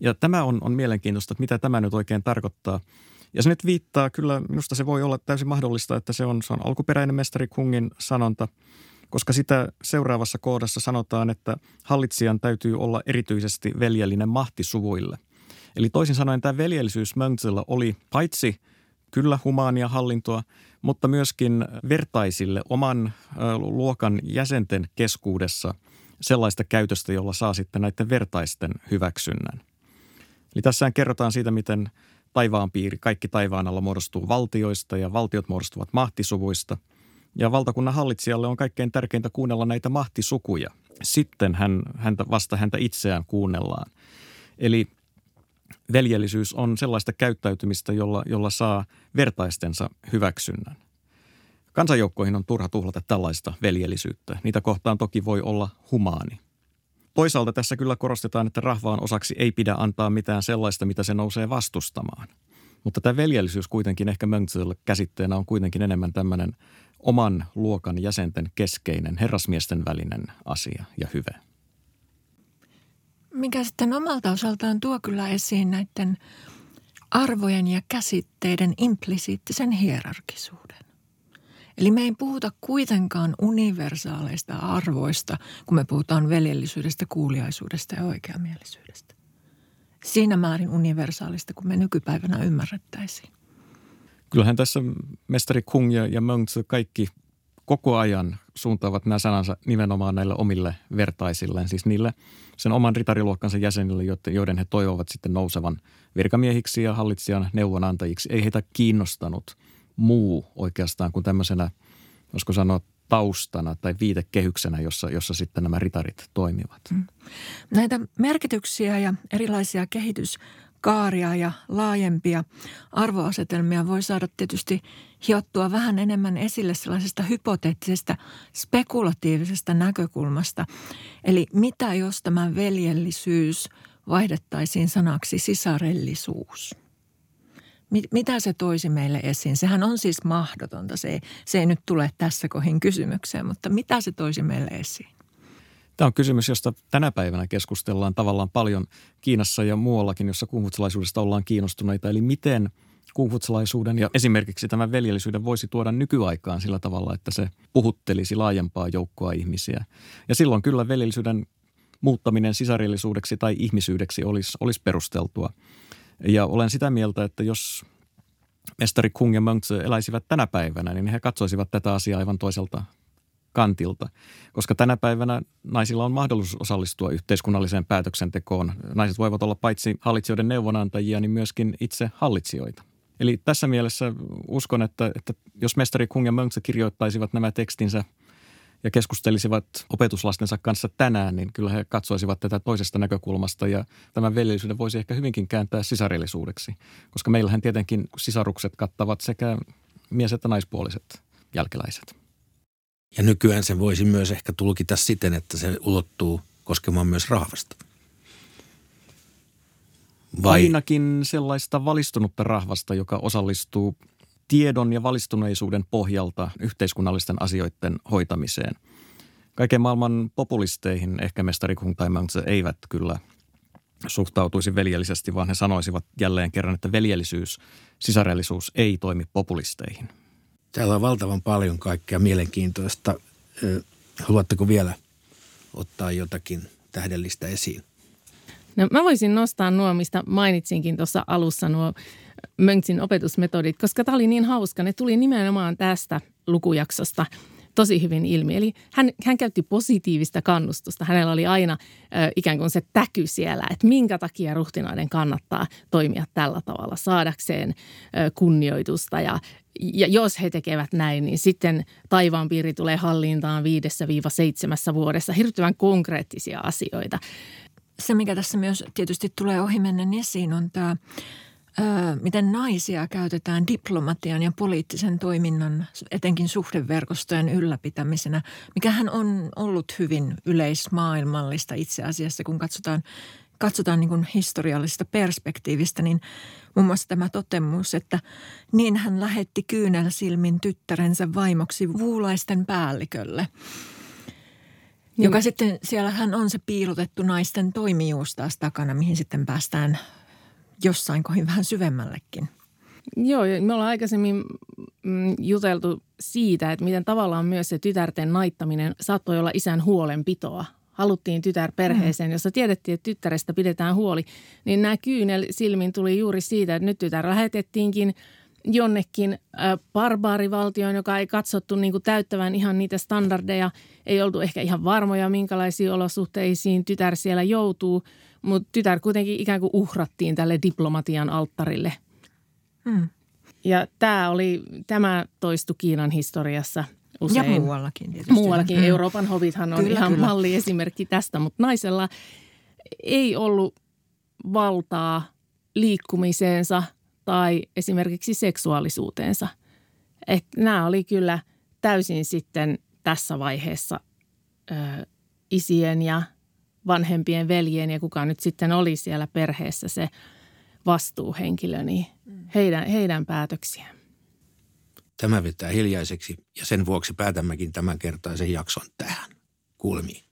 Ja 0.00 0.14
tämä 0.14 0.44
on, 0.44 0.58
on 0.60 0.72
mielenkiintoista, 0.72 1.34
että 1.34 1.42
mitä 1.42 1.58
tämä 1.58 1.80
nyt 1.80 1.94
oikein 1.94 2.22
tarkoittaa– 2.22 2.80
ja 3.32 3.42
se 3.42 3.48
nyt 3.48 3.64
viittaa 3.66 4.10
kyllä, 4.10 4.40
minusta 4.48 4.74
se 4.74 4.86
voi 4.86 5.02
olla 5.02 5.18
täysin 5.18 5.48
mahdollista, 5.48 5.96
että 5.96 6.12
se 6.12 6.24
on, 6.26 6.42
se 6.42 6.52
on 6.52 6.66
alkuperäinen 6.66 7.14
mestari 7.14 7.48
Kungin 7.48 7.90
sanonta, 7.98 8.48
koska 9.10 9.32
sitä 9.32 9.68
seuraavassa 9.84 10.38
kohdassa 10.38 10.80
sanotaan, 10.80 11.30
että 11.30 11.56
hallitsijan 11.84 12.40
täytyy 12.40 12.78
olla 12.78 13.00
erityisesti 13.06 13.72
veljellinen 13.80 14.28
mahtisuvuille. 14.28 15.18
Eli 15.76 15.90
toisin 15.90 16.14
sanoen 16.14 16.40
tämä 16.40 16.56
veljellisyys 16.56 17.16
Mönchillä 17.16 17.64
oli 17.66 17.96
paitsi 18.10 18.60
kyllä 19.10 19.38
humaania 19.44 19.88
hallintoa, 19.88 20.42
mutta 20.82 21.08
myöskin 21.08 21.64
vertaisille 21.88 22.62
oman 22.68 23.12
luokan 23.58 24.20
jäsenten 24.22 24.88
keskuudessa 24.94 25.74
sellaista 26.20 26.64
käytöstä, 26.64 27.12
jolla 27.12 27.32
saa 27.32 27.54
sitten 27.54 27.82
näiden 27.82 28.08
vertaisten 28.08 28.70
hyväksynnän. 28.90 29.60
Eli 30.54 30.62
tässä 30.62 30.90
kerrotaan 30.90 31.32
siitä, 31.32 31.50
miten 31.50 31.90
taivaanpiiri, 32.32 32.98
kaikki 32.98 33.28
taivaan 33.28 33.68
alla 33.68 33.80
muodostuu 33.80 34.28
valtioista 34.28 34.96
ja 34.96 35.12
valtiot 35.12 35.48
muodostuvat 35.48 35.88
mahtisuvuista. 35.92 36.76
Ja 37.34 37.52
valtakunnan 37.52 37.94
hallitsijalle 37.94 38.46
on 38.46 38.56
kaikkein 38.56 38.92
tärkeintä 38.92 39.30
kuunnella 39.32 39.66
näitä 39.66 39.88
mahtisukuja. 39.88 40.70
Sitten 41.02 41.54
hän, 41.54 41.82
häntä, 41.96 42.24
vasta 42.30 42.56
häntä 42.56 42.78
itseään 42.80 43.24
kuunnellaan. 43.24 43.90
Eli 44.58 44.86
veljellisyys 45.92 46.54
on 46.54 46.78
sellaista 46.78 47.12
käyttäytymistä, 47.12 47.92
jolla, 47.92 48.22
jolla 48.26 48.50
saa 48.50 48.84
vertaistensa 49.16 49.90
hyväksynnän. 50.12 50.76
Kansanjoukkoihin 51.72 52.36
on 52.36 52.44
turha 52.44 52.68
tuhlata 52.68 53.00
tällaista 53.08 53.54
veljellisyyttä. 53.62 54.38
Niitä 54.44 54.60
kohtaan 54.60 54.98
toki 54.98 55.24
voi 55.24 55.40
olla 55.40 55.68
humaani– 55.90 56.40
Toisaalta 57.14 57.52
tässä 57.52 57.76
kyllä 57.76 57.96
korostetaan, 57.96 58.46
että 58.46 58.60
rahvaan 58.60 59.02
osaksi 59.02 59.34
ei 59.38 59.52
pidä 59.52 59.74
antaa 59.78 60.10
mitään 60.10 60.42
sellaista, 60.42 60.86
mitä 60.86 61.02
se 61.02 61.14
nousee 61.14 61.48
vastustamaan. 61.48 62.28
Mutta 62.84 63.00
tämä 63.00 63.16
veljellisyys 63.16 63.68
kuitenkin 63.68 64.08
ehkä 64.08 64.26
Mönchselle 64.26 64.74
käsitteenä 64.84 65.36
on 65.36 65.46
kuitenkin 65.46 65.82
enemmän 65.82 66.12
tämmöinen 66.12 66.56
oman 66.98 67.44
luokan 67.54 68.02
jäsenten 68.02 68.50
keskeinen 68.54 69.18
herrasmiesten 69.18 69.84
välinen 69.84 70.24
asia 70.44 70.84
ja 71.00 71.08
hyve. 71.14 71.40
Mikä 73.34 73.64
sitten 73.64 73.92
omalta 73.92 74.30
osaltaan 74.30 74.80
tuo 74.80 74.98
kyllä 75.02 75.28
esiin 75.28 75.70
näiden 75.70 76.16
arvojen 77.10 77.68
ja 77.68 77.82
käsitteiden 77.88 78.74
implisiittisen 78.78 79.70
hierarkisuuden. 79.70 80.91
Eli 81.82 81.90
me 81.90 82.02
ei 82.02 82.12
puhuta 82.12 82.50
kuitenkaan 82.60 83.34
universaaleista 83.40 84.56
arvoista, 84.56 85.38
kun 85.66 85.74
me 85.74 85.84
puhutaan 85.84 86.28
veljellisyydestä, 86.28 87.06
kuuliaisuudesta 87.08 87.94
ja 87.94 88.04
oikeamielisyydestä. 88.04 89.14
Siinä 90.04 90.36
määrin 90.36 90.68
universaalista, 90.68 91.54
kun 91.54 91.68
me 91.68 91.76
nykypäivänä 91.76 92.44
ymmärrettäisiin. 92.44 93.32
Kyllähän 94.30 94.56
tässä 94.56 94.80
mestari 95.28 95.62
Kung 95.62 95.94
ja, 95.94 96.06
ja 96.06 96.20
Mönchse 96.20 96.62
kaikki 96.62 97.06
koko 97.64 97.96
ajan 97.96 98.36
suuntaavat 98.54 99.06
nämä 99.06 99.18
sanansa 99.18 99.56
nimenomaan 99.66 100.14
näille 100.14 100.34
omille 100.38 100.74
vertaisilleen, 100.96 101.68
siis 101.68 101.86
niille 101.86 102.14
sen 102.56 102.72
oman 102.72 102.96
ritariluokkansa 102.96 103.58
jäsenille, 103.58 104.04
joiden 104.30 104.58
he 104.58 104.64
toivovat 104.64 105.08
sitten 105.08 105.32
nousevan 105.32 105.80
virkamiehiksi 106.16 106.82
ja 106.82 106.94
hallitsijan 106.94 107.50
neuvonantajiksi. 107.52 108.28
Ei 108.32 108.42
heitä 108.42 108.62
kiinnostanut– 108.72 109.44
muu 109.96 110.46
oikeastaan 110.56 111.12
kuin 111.12 111.22
tämmöisenä, 111.22 111.70
voisiko 112.32 112.52
sanoa, 112.52 112.80
taustana 113.08 113.76
tai 113.76 113.94
viitekehyksenä, 114.00 114.80
jossa, 114.80 115.10
jossa 115.10 115.34
sitten 115.34 115.62
nämä 115.62 115.78
ritarit 115.78 116.30
toimivat. 116.34 116.80
Mm. 116.90 117.06
Näitä 117.74 118.00
merkityksiä 118.18 118.98
ja 118.98 119.14
erilaisia 119.32 119.86
kehityskaaria 119.86 121.34
ja 121.34 121.52
laajempia 121.68 122.44
arvoasetelmia 122.92 123.86
voi 123.86 124.02
saada 124.02 124.28
tietysti 124.36 124.82
hiottua 125.28 125.70
vähän 125.70 125.98
enemmän 125.98 126.36
esille 126.36 126.74
sellaisesta 126.74 127.22
hypoteettisesta 127.22 128.16
spekulatiivisesta 128.52 129.74
näkökulmasta. 129.74 130.66
Eli 131.24 131.46
mitä 131.52 131.94
jos 131.94 132.22
tämä 132.22 132.54
veljellisyys 132.54 133.68
vaihdettaisiin 134.08 134.88
sanaksi 134.88 135.38
sisarellisuus? 135.38 136.81
Mitä 138.12 138.40
se 138.40 138.52
toisi 138.52 138.88
meille 138.88 139.20
esiin? 139.22 139.56
Sehän 139.56 139.82
on 139.82 139.98
siis 139.98 140.24
mahdotonta. 140.24 140.96
Se 140.96 141.08
ei, 141.08 141.20
se 141.44 141.58
ei 141.58 141.66
nyt 141.66 141.80
tule 141.86 142.10
tässä 142.18 142.48
kohin 142.48 142.80
kysymykseen, 142.80 143.46
mutta 143.46 143.68
mitä 143.68 144.00
se 144.00 144.12
toisi 144.12 144.42
meille 144.42 144.70
esiin? 144.70 145.08
Tämä 145.96 146.06
on 146.06 146.14
kysymys, 146.14 146.48
josta 146.48 146.72
tänä 146.90 147.12
päivänä 147.12 147.46
keskustellaan 147.46 148.14
tavallaan 148.14 148.50
paljon 148.50 148.86
Kiinassa 149.20 149.64
ja 149.64 149.76
muuallakin, 149.76 150.26
jossa 150.26 150.46
kungfutsalaisuudesta 150.46 151.20
ollaan 151.20 151.44
kiinnostuneita. 151.44 152.10
Eli 152.10 152.20
miten 152.20 152.70
kungfutsalaisuuden 153.14 153.98
ja 153.98 154.10
esimerkiksi 154.14 154.68
tämän 154.68 154.92
veljellisyyden 154.92 155.44
voisi 155.44 155.68
tuoda 155.68 155.92
nykyaikaan 155.92 156.60
sillä 156.60 156.78
tavalla, 156.78 157.14
että 157.14 157.30
se 157.30 157.48
puhuttelisi 157.72 158.36
laajempaa 158.36 158.88
joukkoa 158.88 159.32
ihmisiä. 159.32 159.84
Ja 160.28 160.34
silloin 160.34 160.62
kyllä 160.62 160.88
veljellisyyden 160.88 161.46
muuttaminen 162.00 162.54
sisarillisuudeksi 162.54 163.36
tai 163.36 163.56
ihmisyydeksi 163.58 164.24
olisi, 164.24 164.52
olisi 164.60 164.80
perusteltua. 164.84 165.52
Ja 166.28 166.46
olen 166.46 166.70
sitä 166.70 166.90
mieltä, 166.90 167.24
että 167.24 167.42
jos 167.42 167.84
mestari 168.78 169.10
Kung 169.10 169.34
ja 169.34 169.40
Mönchse 169.40 169.76
eläisivät 169.76 170.24
tänä 170.28 170.46
päivänä, 170.46 170.94
niin 170.94 171.06
he 171.06 171.20
katsoisivat 171.20 171.70
tätä 171.70 171.94
asiaa 171.94 172.18
aivan 172.18 172.38
toiselta 172.38 172.82
kantilta. 173.52 174.08
Koska 174.52 174.74
tänä 174.74 174.96
päivänä 174.96 175.42
naisilla 175.64 176.04
on 176.04 176.12
mahdollisuus 176.12 176.60
osallistua 176.60 177.10
yhteiskunnalliseen 177.10 177.84
päätöksentekoon. 177.84 178.72
Naiset 178.94 179.18
voivat 179.18 179.42
olla 179.42 179.54
paitsi 179.54 179.96
hallitsijoiden 180.00 180.48
neuvonantajia, 180.48 181.20
niin 181.20 181.30
myöskin 181.30 181.74
itse 181.80 182.10
hallitsijoita. 182.14 182.82
Eli 183.20 183.40
tässä 183.44 183.66
mielessä 183.66 184.12
uskon, 184.48 184.82
että, 184.82 185.10
että 185.16 185.34
jos 185.54 185.76
mestari 185.76 186.06
Kung 186.06 186.26
ja 186.26 186.32
Mönchse 186.32 186.60
kirjoittaisivat 186.60 187.32
nämä 187.32 187.52
tekstinsä– 187.52 188.04
ja 188.84 188.90
keskustelisivat 188.90 189.64
opetuslastensa 189.90 190.58
kanssa 190.58 190.88
tänään, 190.88 191.36
niin 191.36 191.52
kyllä 191.52 191.70
he 191.70 191.84
katsoisivat 191.88 192.40
tätä 192.40 192.60
toisesta 192.60 192.98
näkökulmasta 192.98 193.68
ja 193.68 193.84
tämän 194.12 194.34
veljellisyyden 194.34 194.78
voisi 194.78 194.98
ehkä 194.98 195.14
hyvinkin 195.14 195.48
kääntää 195.48 195.82
sisarillisuudeksi, 195.82 196.74
koska 197.10 197.30
meillähän 197.30 197.60
tietenkin 197.60 198.08
sisarukset 198.16 198.72
kattavat 198.76 199.20
sekä 199.20 199.58
mies- 200.10 200.32
että 200.32 200.48
naispuoliset 200.48 201.22
jälkeläiset. 201.54 202.16
Ja 203.16 203.22
nykyään 203.22 203.64
se 203.64 203.78
voisi 203.78 204.04
myös 204.04 204.30
ehkä 204.30 204.52
tulkita 204.52 204.96
siten, 204.96 205.34
että 205.34 205.58
se 205.58 205.76
ulottuu 205.80 206.40
koskemaan 206.64 207.06
myös 207.06 207.30
rahvasta. 207.30 207.76
Vai? 210.42 210.62
Ainakin 210.62 211.20
sellaista 211.22 211.84
valistunutta 211.84 212.42
rahvasta, 212.42 212.94
joka 212.94 213.16
osallistuu 213.16 213.96
tiedon 214.52 214.92
ja 214.92 215.02
valistuneisuuden 215.02 215.84
pohjalta 215.90 216.50
yhteiskunnallisten 216.60 217.36
asioiden 217.40 217.96
hoitamiseen. 218.10 218.74
Kaiken 219.54 219.80
maailman 219.80 220.30
populisteihin 220.34 221.22
ehkä 221.22 221.42
mestari 221.42 221.74
Kung 221.74 221.94
tai 221.96 222.08
Mangtse 222.08 222.42
eivät 222.46 222.76
kyllä 222.88 223.18
suhtautuisi 224.06 224.74
veljellisesti, 224.74 225.34
vaan 225.34 225.48
he 225.48 225.54
sanoisivat 225.54 226.04
jälleen 226.20 226.52
kerran, 226.52 226.74
että 226.74 226.92
veljellisyys, 226.92 227.58
sisarellisuus 227.98 228.72
ei 228.74 228.98
toimi 228.98 229.24
populisteihin. 229.32 230.08
Täällä 230.72 230.94
on 230.94 231.00
valtavan 231.00 231.42
paljon 231.42 231.78
kaikkea 231.78 232.18
mielenkiintoista. 232.18 233.14
Haluatteko 234.22 234.68
vielä 234.68 234.94
ottaa 235.74 236.12
jotakin 236.12 236.62
tähdellistä 236.92 237.46
esiin? 237.46 237.82
No, 238.76 238.88
mä 238.90 239.02
voisin 239.02 239.34
nostaa 239.34 239.70
nuo, 239.70 239.94
mistä 239.94 240.22
mainitsinkin 240.26 240.96
tuossa 240.96 241.24
alussa, 241.26 241.68
nuo 241.68 241.92
Mönksin 242.56 243.00
opetusmetodit, 243.00 243.78
koska 243.78 244.04
tämä 244.04 244.14
oli 244.14 244.26
niin 244.26 244.44
hauska. 244.44 244.82
Ne 244.82 244.92
tuli 244.92 245.16
nimenomaan 245.16 245.76
tästä 245.76 246.20
lukujaksosta 246.46 247.26
tosi 247.74 248.02
hyvin 248.02 248.26
ilmi. 248.26 248.56
Eli 248.56 248.72
hän, 248.92 249.10
hän 249.24 249.38
käytti 249.38 249.62
positiivista 249.62 250.42
kannustusta. 250.42 251.04
Hänellä 251.04 251.32
oli 251.32 251.46
aina 251.46 251.78
ö, 251.80 252.30
ikään 252.36 252.58
kuin 252.58 252.70
se 252.70 252.82
täky 252.92 253.26
siellä, 253.26 253.64
että 253.70 253.86
minkä 253.86 254.18
takia 254.18 254.54
ruhtinaiden 254.54 255.08
kannattaa 255.08 255.66
toimia 255.90 256.24
tällä 256.34 256.60
tavalla 256.64 256.96
saadakseen 256.96 257.70
ö, 257.70 258.30
kunnioitusta. 258.34 259.20
Ja, 259.20 259.38
ja 259.80 260.06
jos 260.06 260.40
he 260.40 260.50
tekevät 260.50 260.92
näin, 260.92 261.24
niin 261.24 261.38
sitten 261.38 261.84
taivaanpiiri 262.08 262.74
tulee 262.74 262.96
hallintaan 262.96 263.64
viidessä 263.64 264.08
viiva 264.08 264.30
seitsemässä 264.30 264.94
vuodessa. 264.94 265.32
Hirvittävän 265.32 265.74
konkreettisia 265.74 266.60
asioita. 266.60 267.18
Se, 268.02 268.14
mikä 268.14 268.34
tässä 268.34 268.58
myös 268.58 268.84
tietysti 268.94 269.32
tulee 269.36 269.60
ohimennen 269.60 270.14
esiin, 270.14 270.52
on 270.52 270.70
tämä 270.70 270.96
miten 272.20 272.52
naisia 272.52 273.08
käytetään 273.08 273.66
diplomatian 273.66 274.42
ja 274.42 274.52
poliittisen 274.58 275.18
toiminnan, 275.18 275.86
etenkin 276.10 276.48
suhdeverkostojen 276.48 277.48
ylläpitämisenä, 277.48 278.42
mikähän 278.74 279.10
on 279.10 279.48
ollut 279.56 279.98
hyvin 279.98 280.34
yleismaailmallista 280.46 281.74
itse 281.74 282.02
asiassa, 282.02 282.44
kun 282.44 282.58
katsotaan, 282.58 283.02
katsotaan 283.58 284.00
niin 284.00 284.08
kuin 284.08 284.28
historiallisesta 284.34 285.04
perspektiivistä, 285.04 286.02
niin 286.02 286.20
muun 286.74 286.86
muassa 286.86 287.08
tämä 287.08 287.28
totemus, 287.28 287.94
että 287.94 288.20
niin 288.72 288.96
hän 288.96 289.20
lähetti 289.20 289.62
kyynel 289.62 290.10
silmin 290.10 290.60
tyttärensä 290.60 291.34
vaimoksi 291.34 291.92
vuulaisten 291.92 292.66
päällikölle– 292.66 293.48
joka 295.18 295.40
sitten, 295.40 295.78
siellähän 295.82 296.34
on 296.34 296.50
se 296.50 296.58
piilotettu 296.66 297.22
naisten 297.22 297.72
toimijuus 297.72 298.34
taas 298.34 298.58
takana, 298.58 298.94
mihin 298.94 299.16
sitten 299.16 299.46
päästään 299.46 299.98
jossain 300.84 301.22
kohin 301.22 301.46
vähän 301.46 301.64
syvemmällekin. 301.64 302.48
Joo, 303.16 303.42
me 303.60 303.74
ollaan 303.74 303.88
aikaisemmin 303.88 304.44
mm, 305.02 305.34
juteltu 305.38 306.02
siitä, 306.20 306.72
että 306.72 306.84
miten 306.84 307.04
tavallaan 307.04 307.46
myös 307.46 307.68
se 307.68 307.78
tytärten 307.78 308.32
naittaminen 308.32 308.94
saattoi 309.00 309.38
olla 309.38 309.50
isän 309.54 309.84
huolenpitoa. 309.84 310.64
Haluttiin 310.92 311.42
tytär 311.42 311.72
perheeseen, 311.76 312.30
mm. 312.30 312.32
jossa 312.32 312.50
tiedettiin, 312.50 312.94
että 312.94 313.02
tyttärestä 313.02 313.54
pidetään 313.54 313.94
huoli. 313.94 314.24
Niin 314.64 314.82
nämä 314.82 314.96
kyynel 314.96 315.46
silmin 315.50 315.92
tuli 315.92 316.18
juuri 316.18 316.40
siitä, 316.40 316.76
että 316.76 316.86
nyt 316.86 316.98
tytär 316.98 317.28
lähetettiinkin 317.28 318.14
jonnekin 318.64 319.32
äh, 319.32 319.78
barbaarivaltioon, 319.92 320.94
joka 320.94 321.18
ei 321.18 321.26
katsottu 321.26 321.76
niin 321.76 321.92
kuin 321.92 322.02
täyttävän 322.02 322.54
ihan 322.54 322.78
niitä 322.78 322.98
standardeja. 322.98 323.70
Ei 324.06 324.22
oltu 324.22 324.40
ehkä 324.40 324.60
ihan 324.60 324.84
varmoja, 324.84 325.28
minkälaisiin 325.28 325.92
olosuhteisiin 325.92 326.84
tytär 326.84 327.16
siellä 327.16 327.42
joutuu– 327.42 328.02
mutta 328.42 328.68
tytär 328.72 329.00
kuitenkin 329.00 329.40
ikään 329.40 329.60
kuin 329.60 329.70
uhrattiin 329.72 330.34
tälle 330.34 330.58
diplomatian 330.62 331.30
alttarille. 331.30 331.92
Hmm. 332.84 333.08
Ja 333.64 333.86
tämä 333.98 334.30
oli, 334.30 334.62
tämä 334.86 335.24
toistui 335.40 335.76
Kiinan 335.78 336.10
historiassa 336.10 336.84
usein. 337.20 337.52
Ja 337.52 337.60
muuallakin 337.60 338.10
tietysti. 338.10 338.32
Muuallakin. 338.32 338.76
Hmm. 338.76 338.86
Euroopan 338.86 339.26
hovithan 339.26 339.72
on 339.72 339.78
kyllä, 339.78 339.98
ihan 339.98 340.12
kyllä. 340.12 340.26
malliesimerkki 340.26 341.06
tästä, 341.06 341.38
mutta 341.38 341.62
naisella 341.62 342.08
ei 343.02 343.36
ollut 343.36 343.74
valtaa 344.52 345.22
liikkumiseensa 345.74 346.82
tai 347.24 347.62
esimerkiksi 347.76 348.34
seksuaalisuuteensa. 348.34 349.48
Et 350.26 350.44
nämä 350.56 350.86
oli 350.86 351.04
kyllä 351.04 351.38
täysin 351.80 352.24
sitten 352.24 352.78
tässä 353.02 353.38
vaiheessa 353.38 354.00
ö, 354.70 354.74
isien 355.50 356.02
ja 356.02 356.22
vanhempien 356.86 357.48
veljien 357.48 357.90
ja 357.90 358.00
kuka 358.00 358.24
nyt 358.24 358.40
sitten 358.40 358.72
oli 358.72 358.96
siellä 358.96 359.26
perheessä 359.26 359.88
se 359.88 360.08
vastuuhenkilö, 360.86 361.82
niin 361.82 362.06
mm. 362.24 362.48
heidän, 362.54 362.86
heidän 362.86 363.26
päätöksiään. 363.26 363.96
Tämä 365.20 365.42
vetää 365.42 365.70
hiljaiseksi 365.70 366.36
ja 366.58 366.66
sen 366.66 366.86
vuoksi 366.86 367.14
päätämmekin 367.14 367.72
tämän 367.72 367.98
kertaisen 367.98 368.52
jakson 368.52 368.86
tähän. 368.96 369.30
Kuulemiin. 369.78 370.31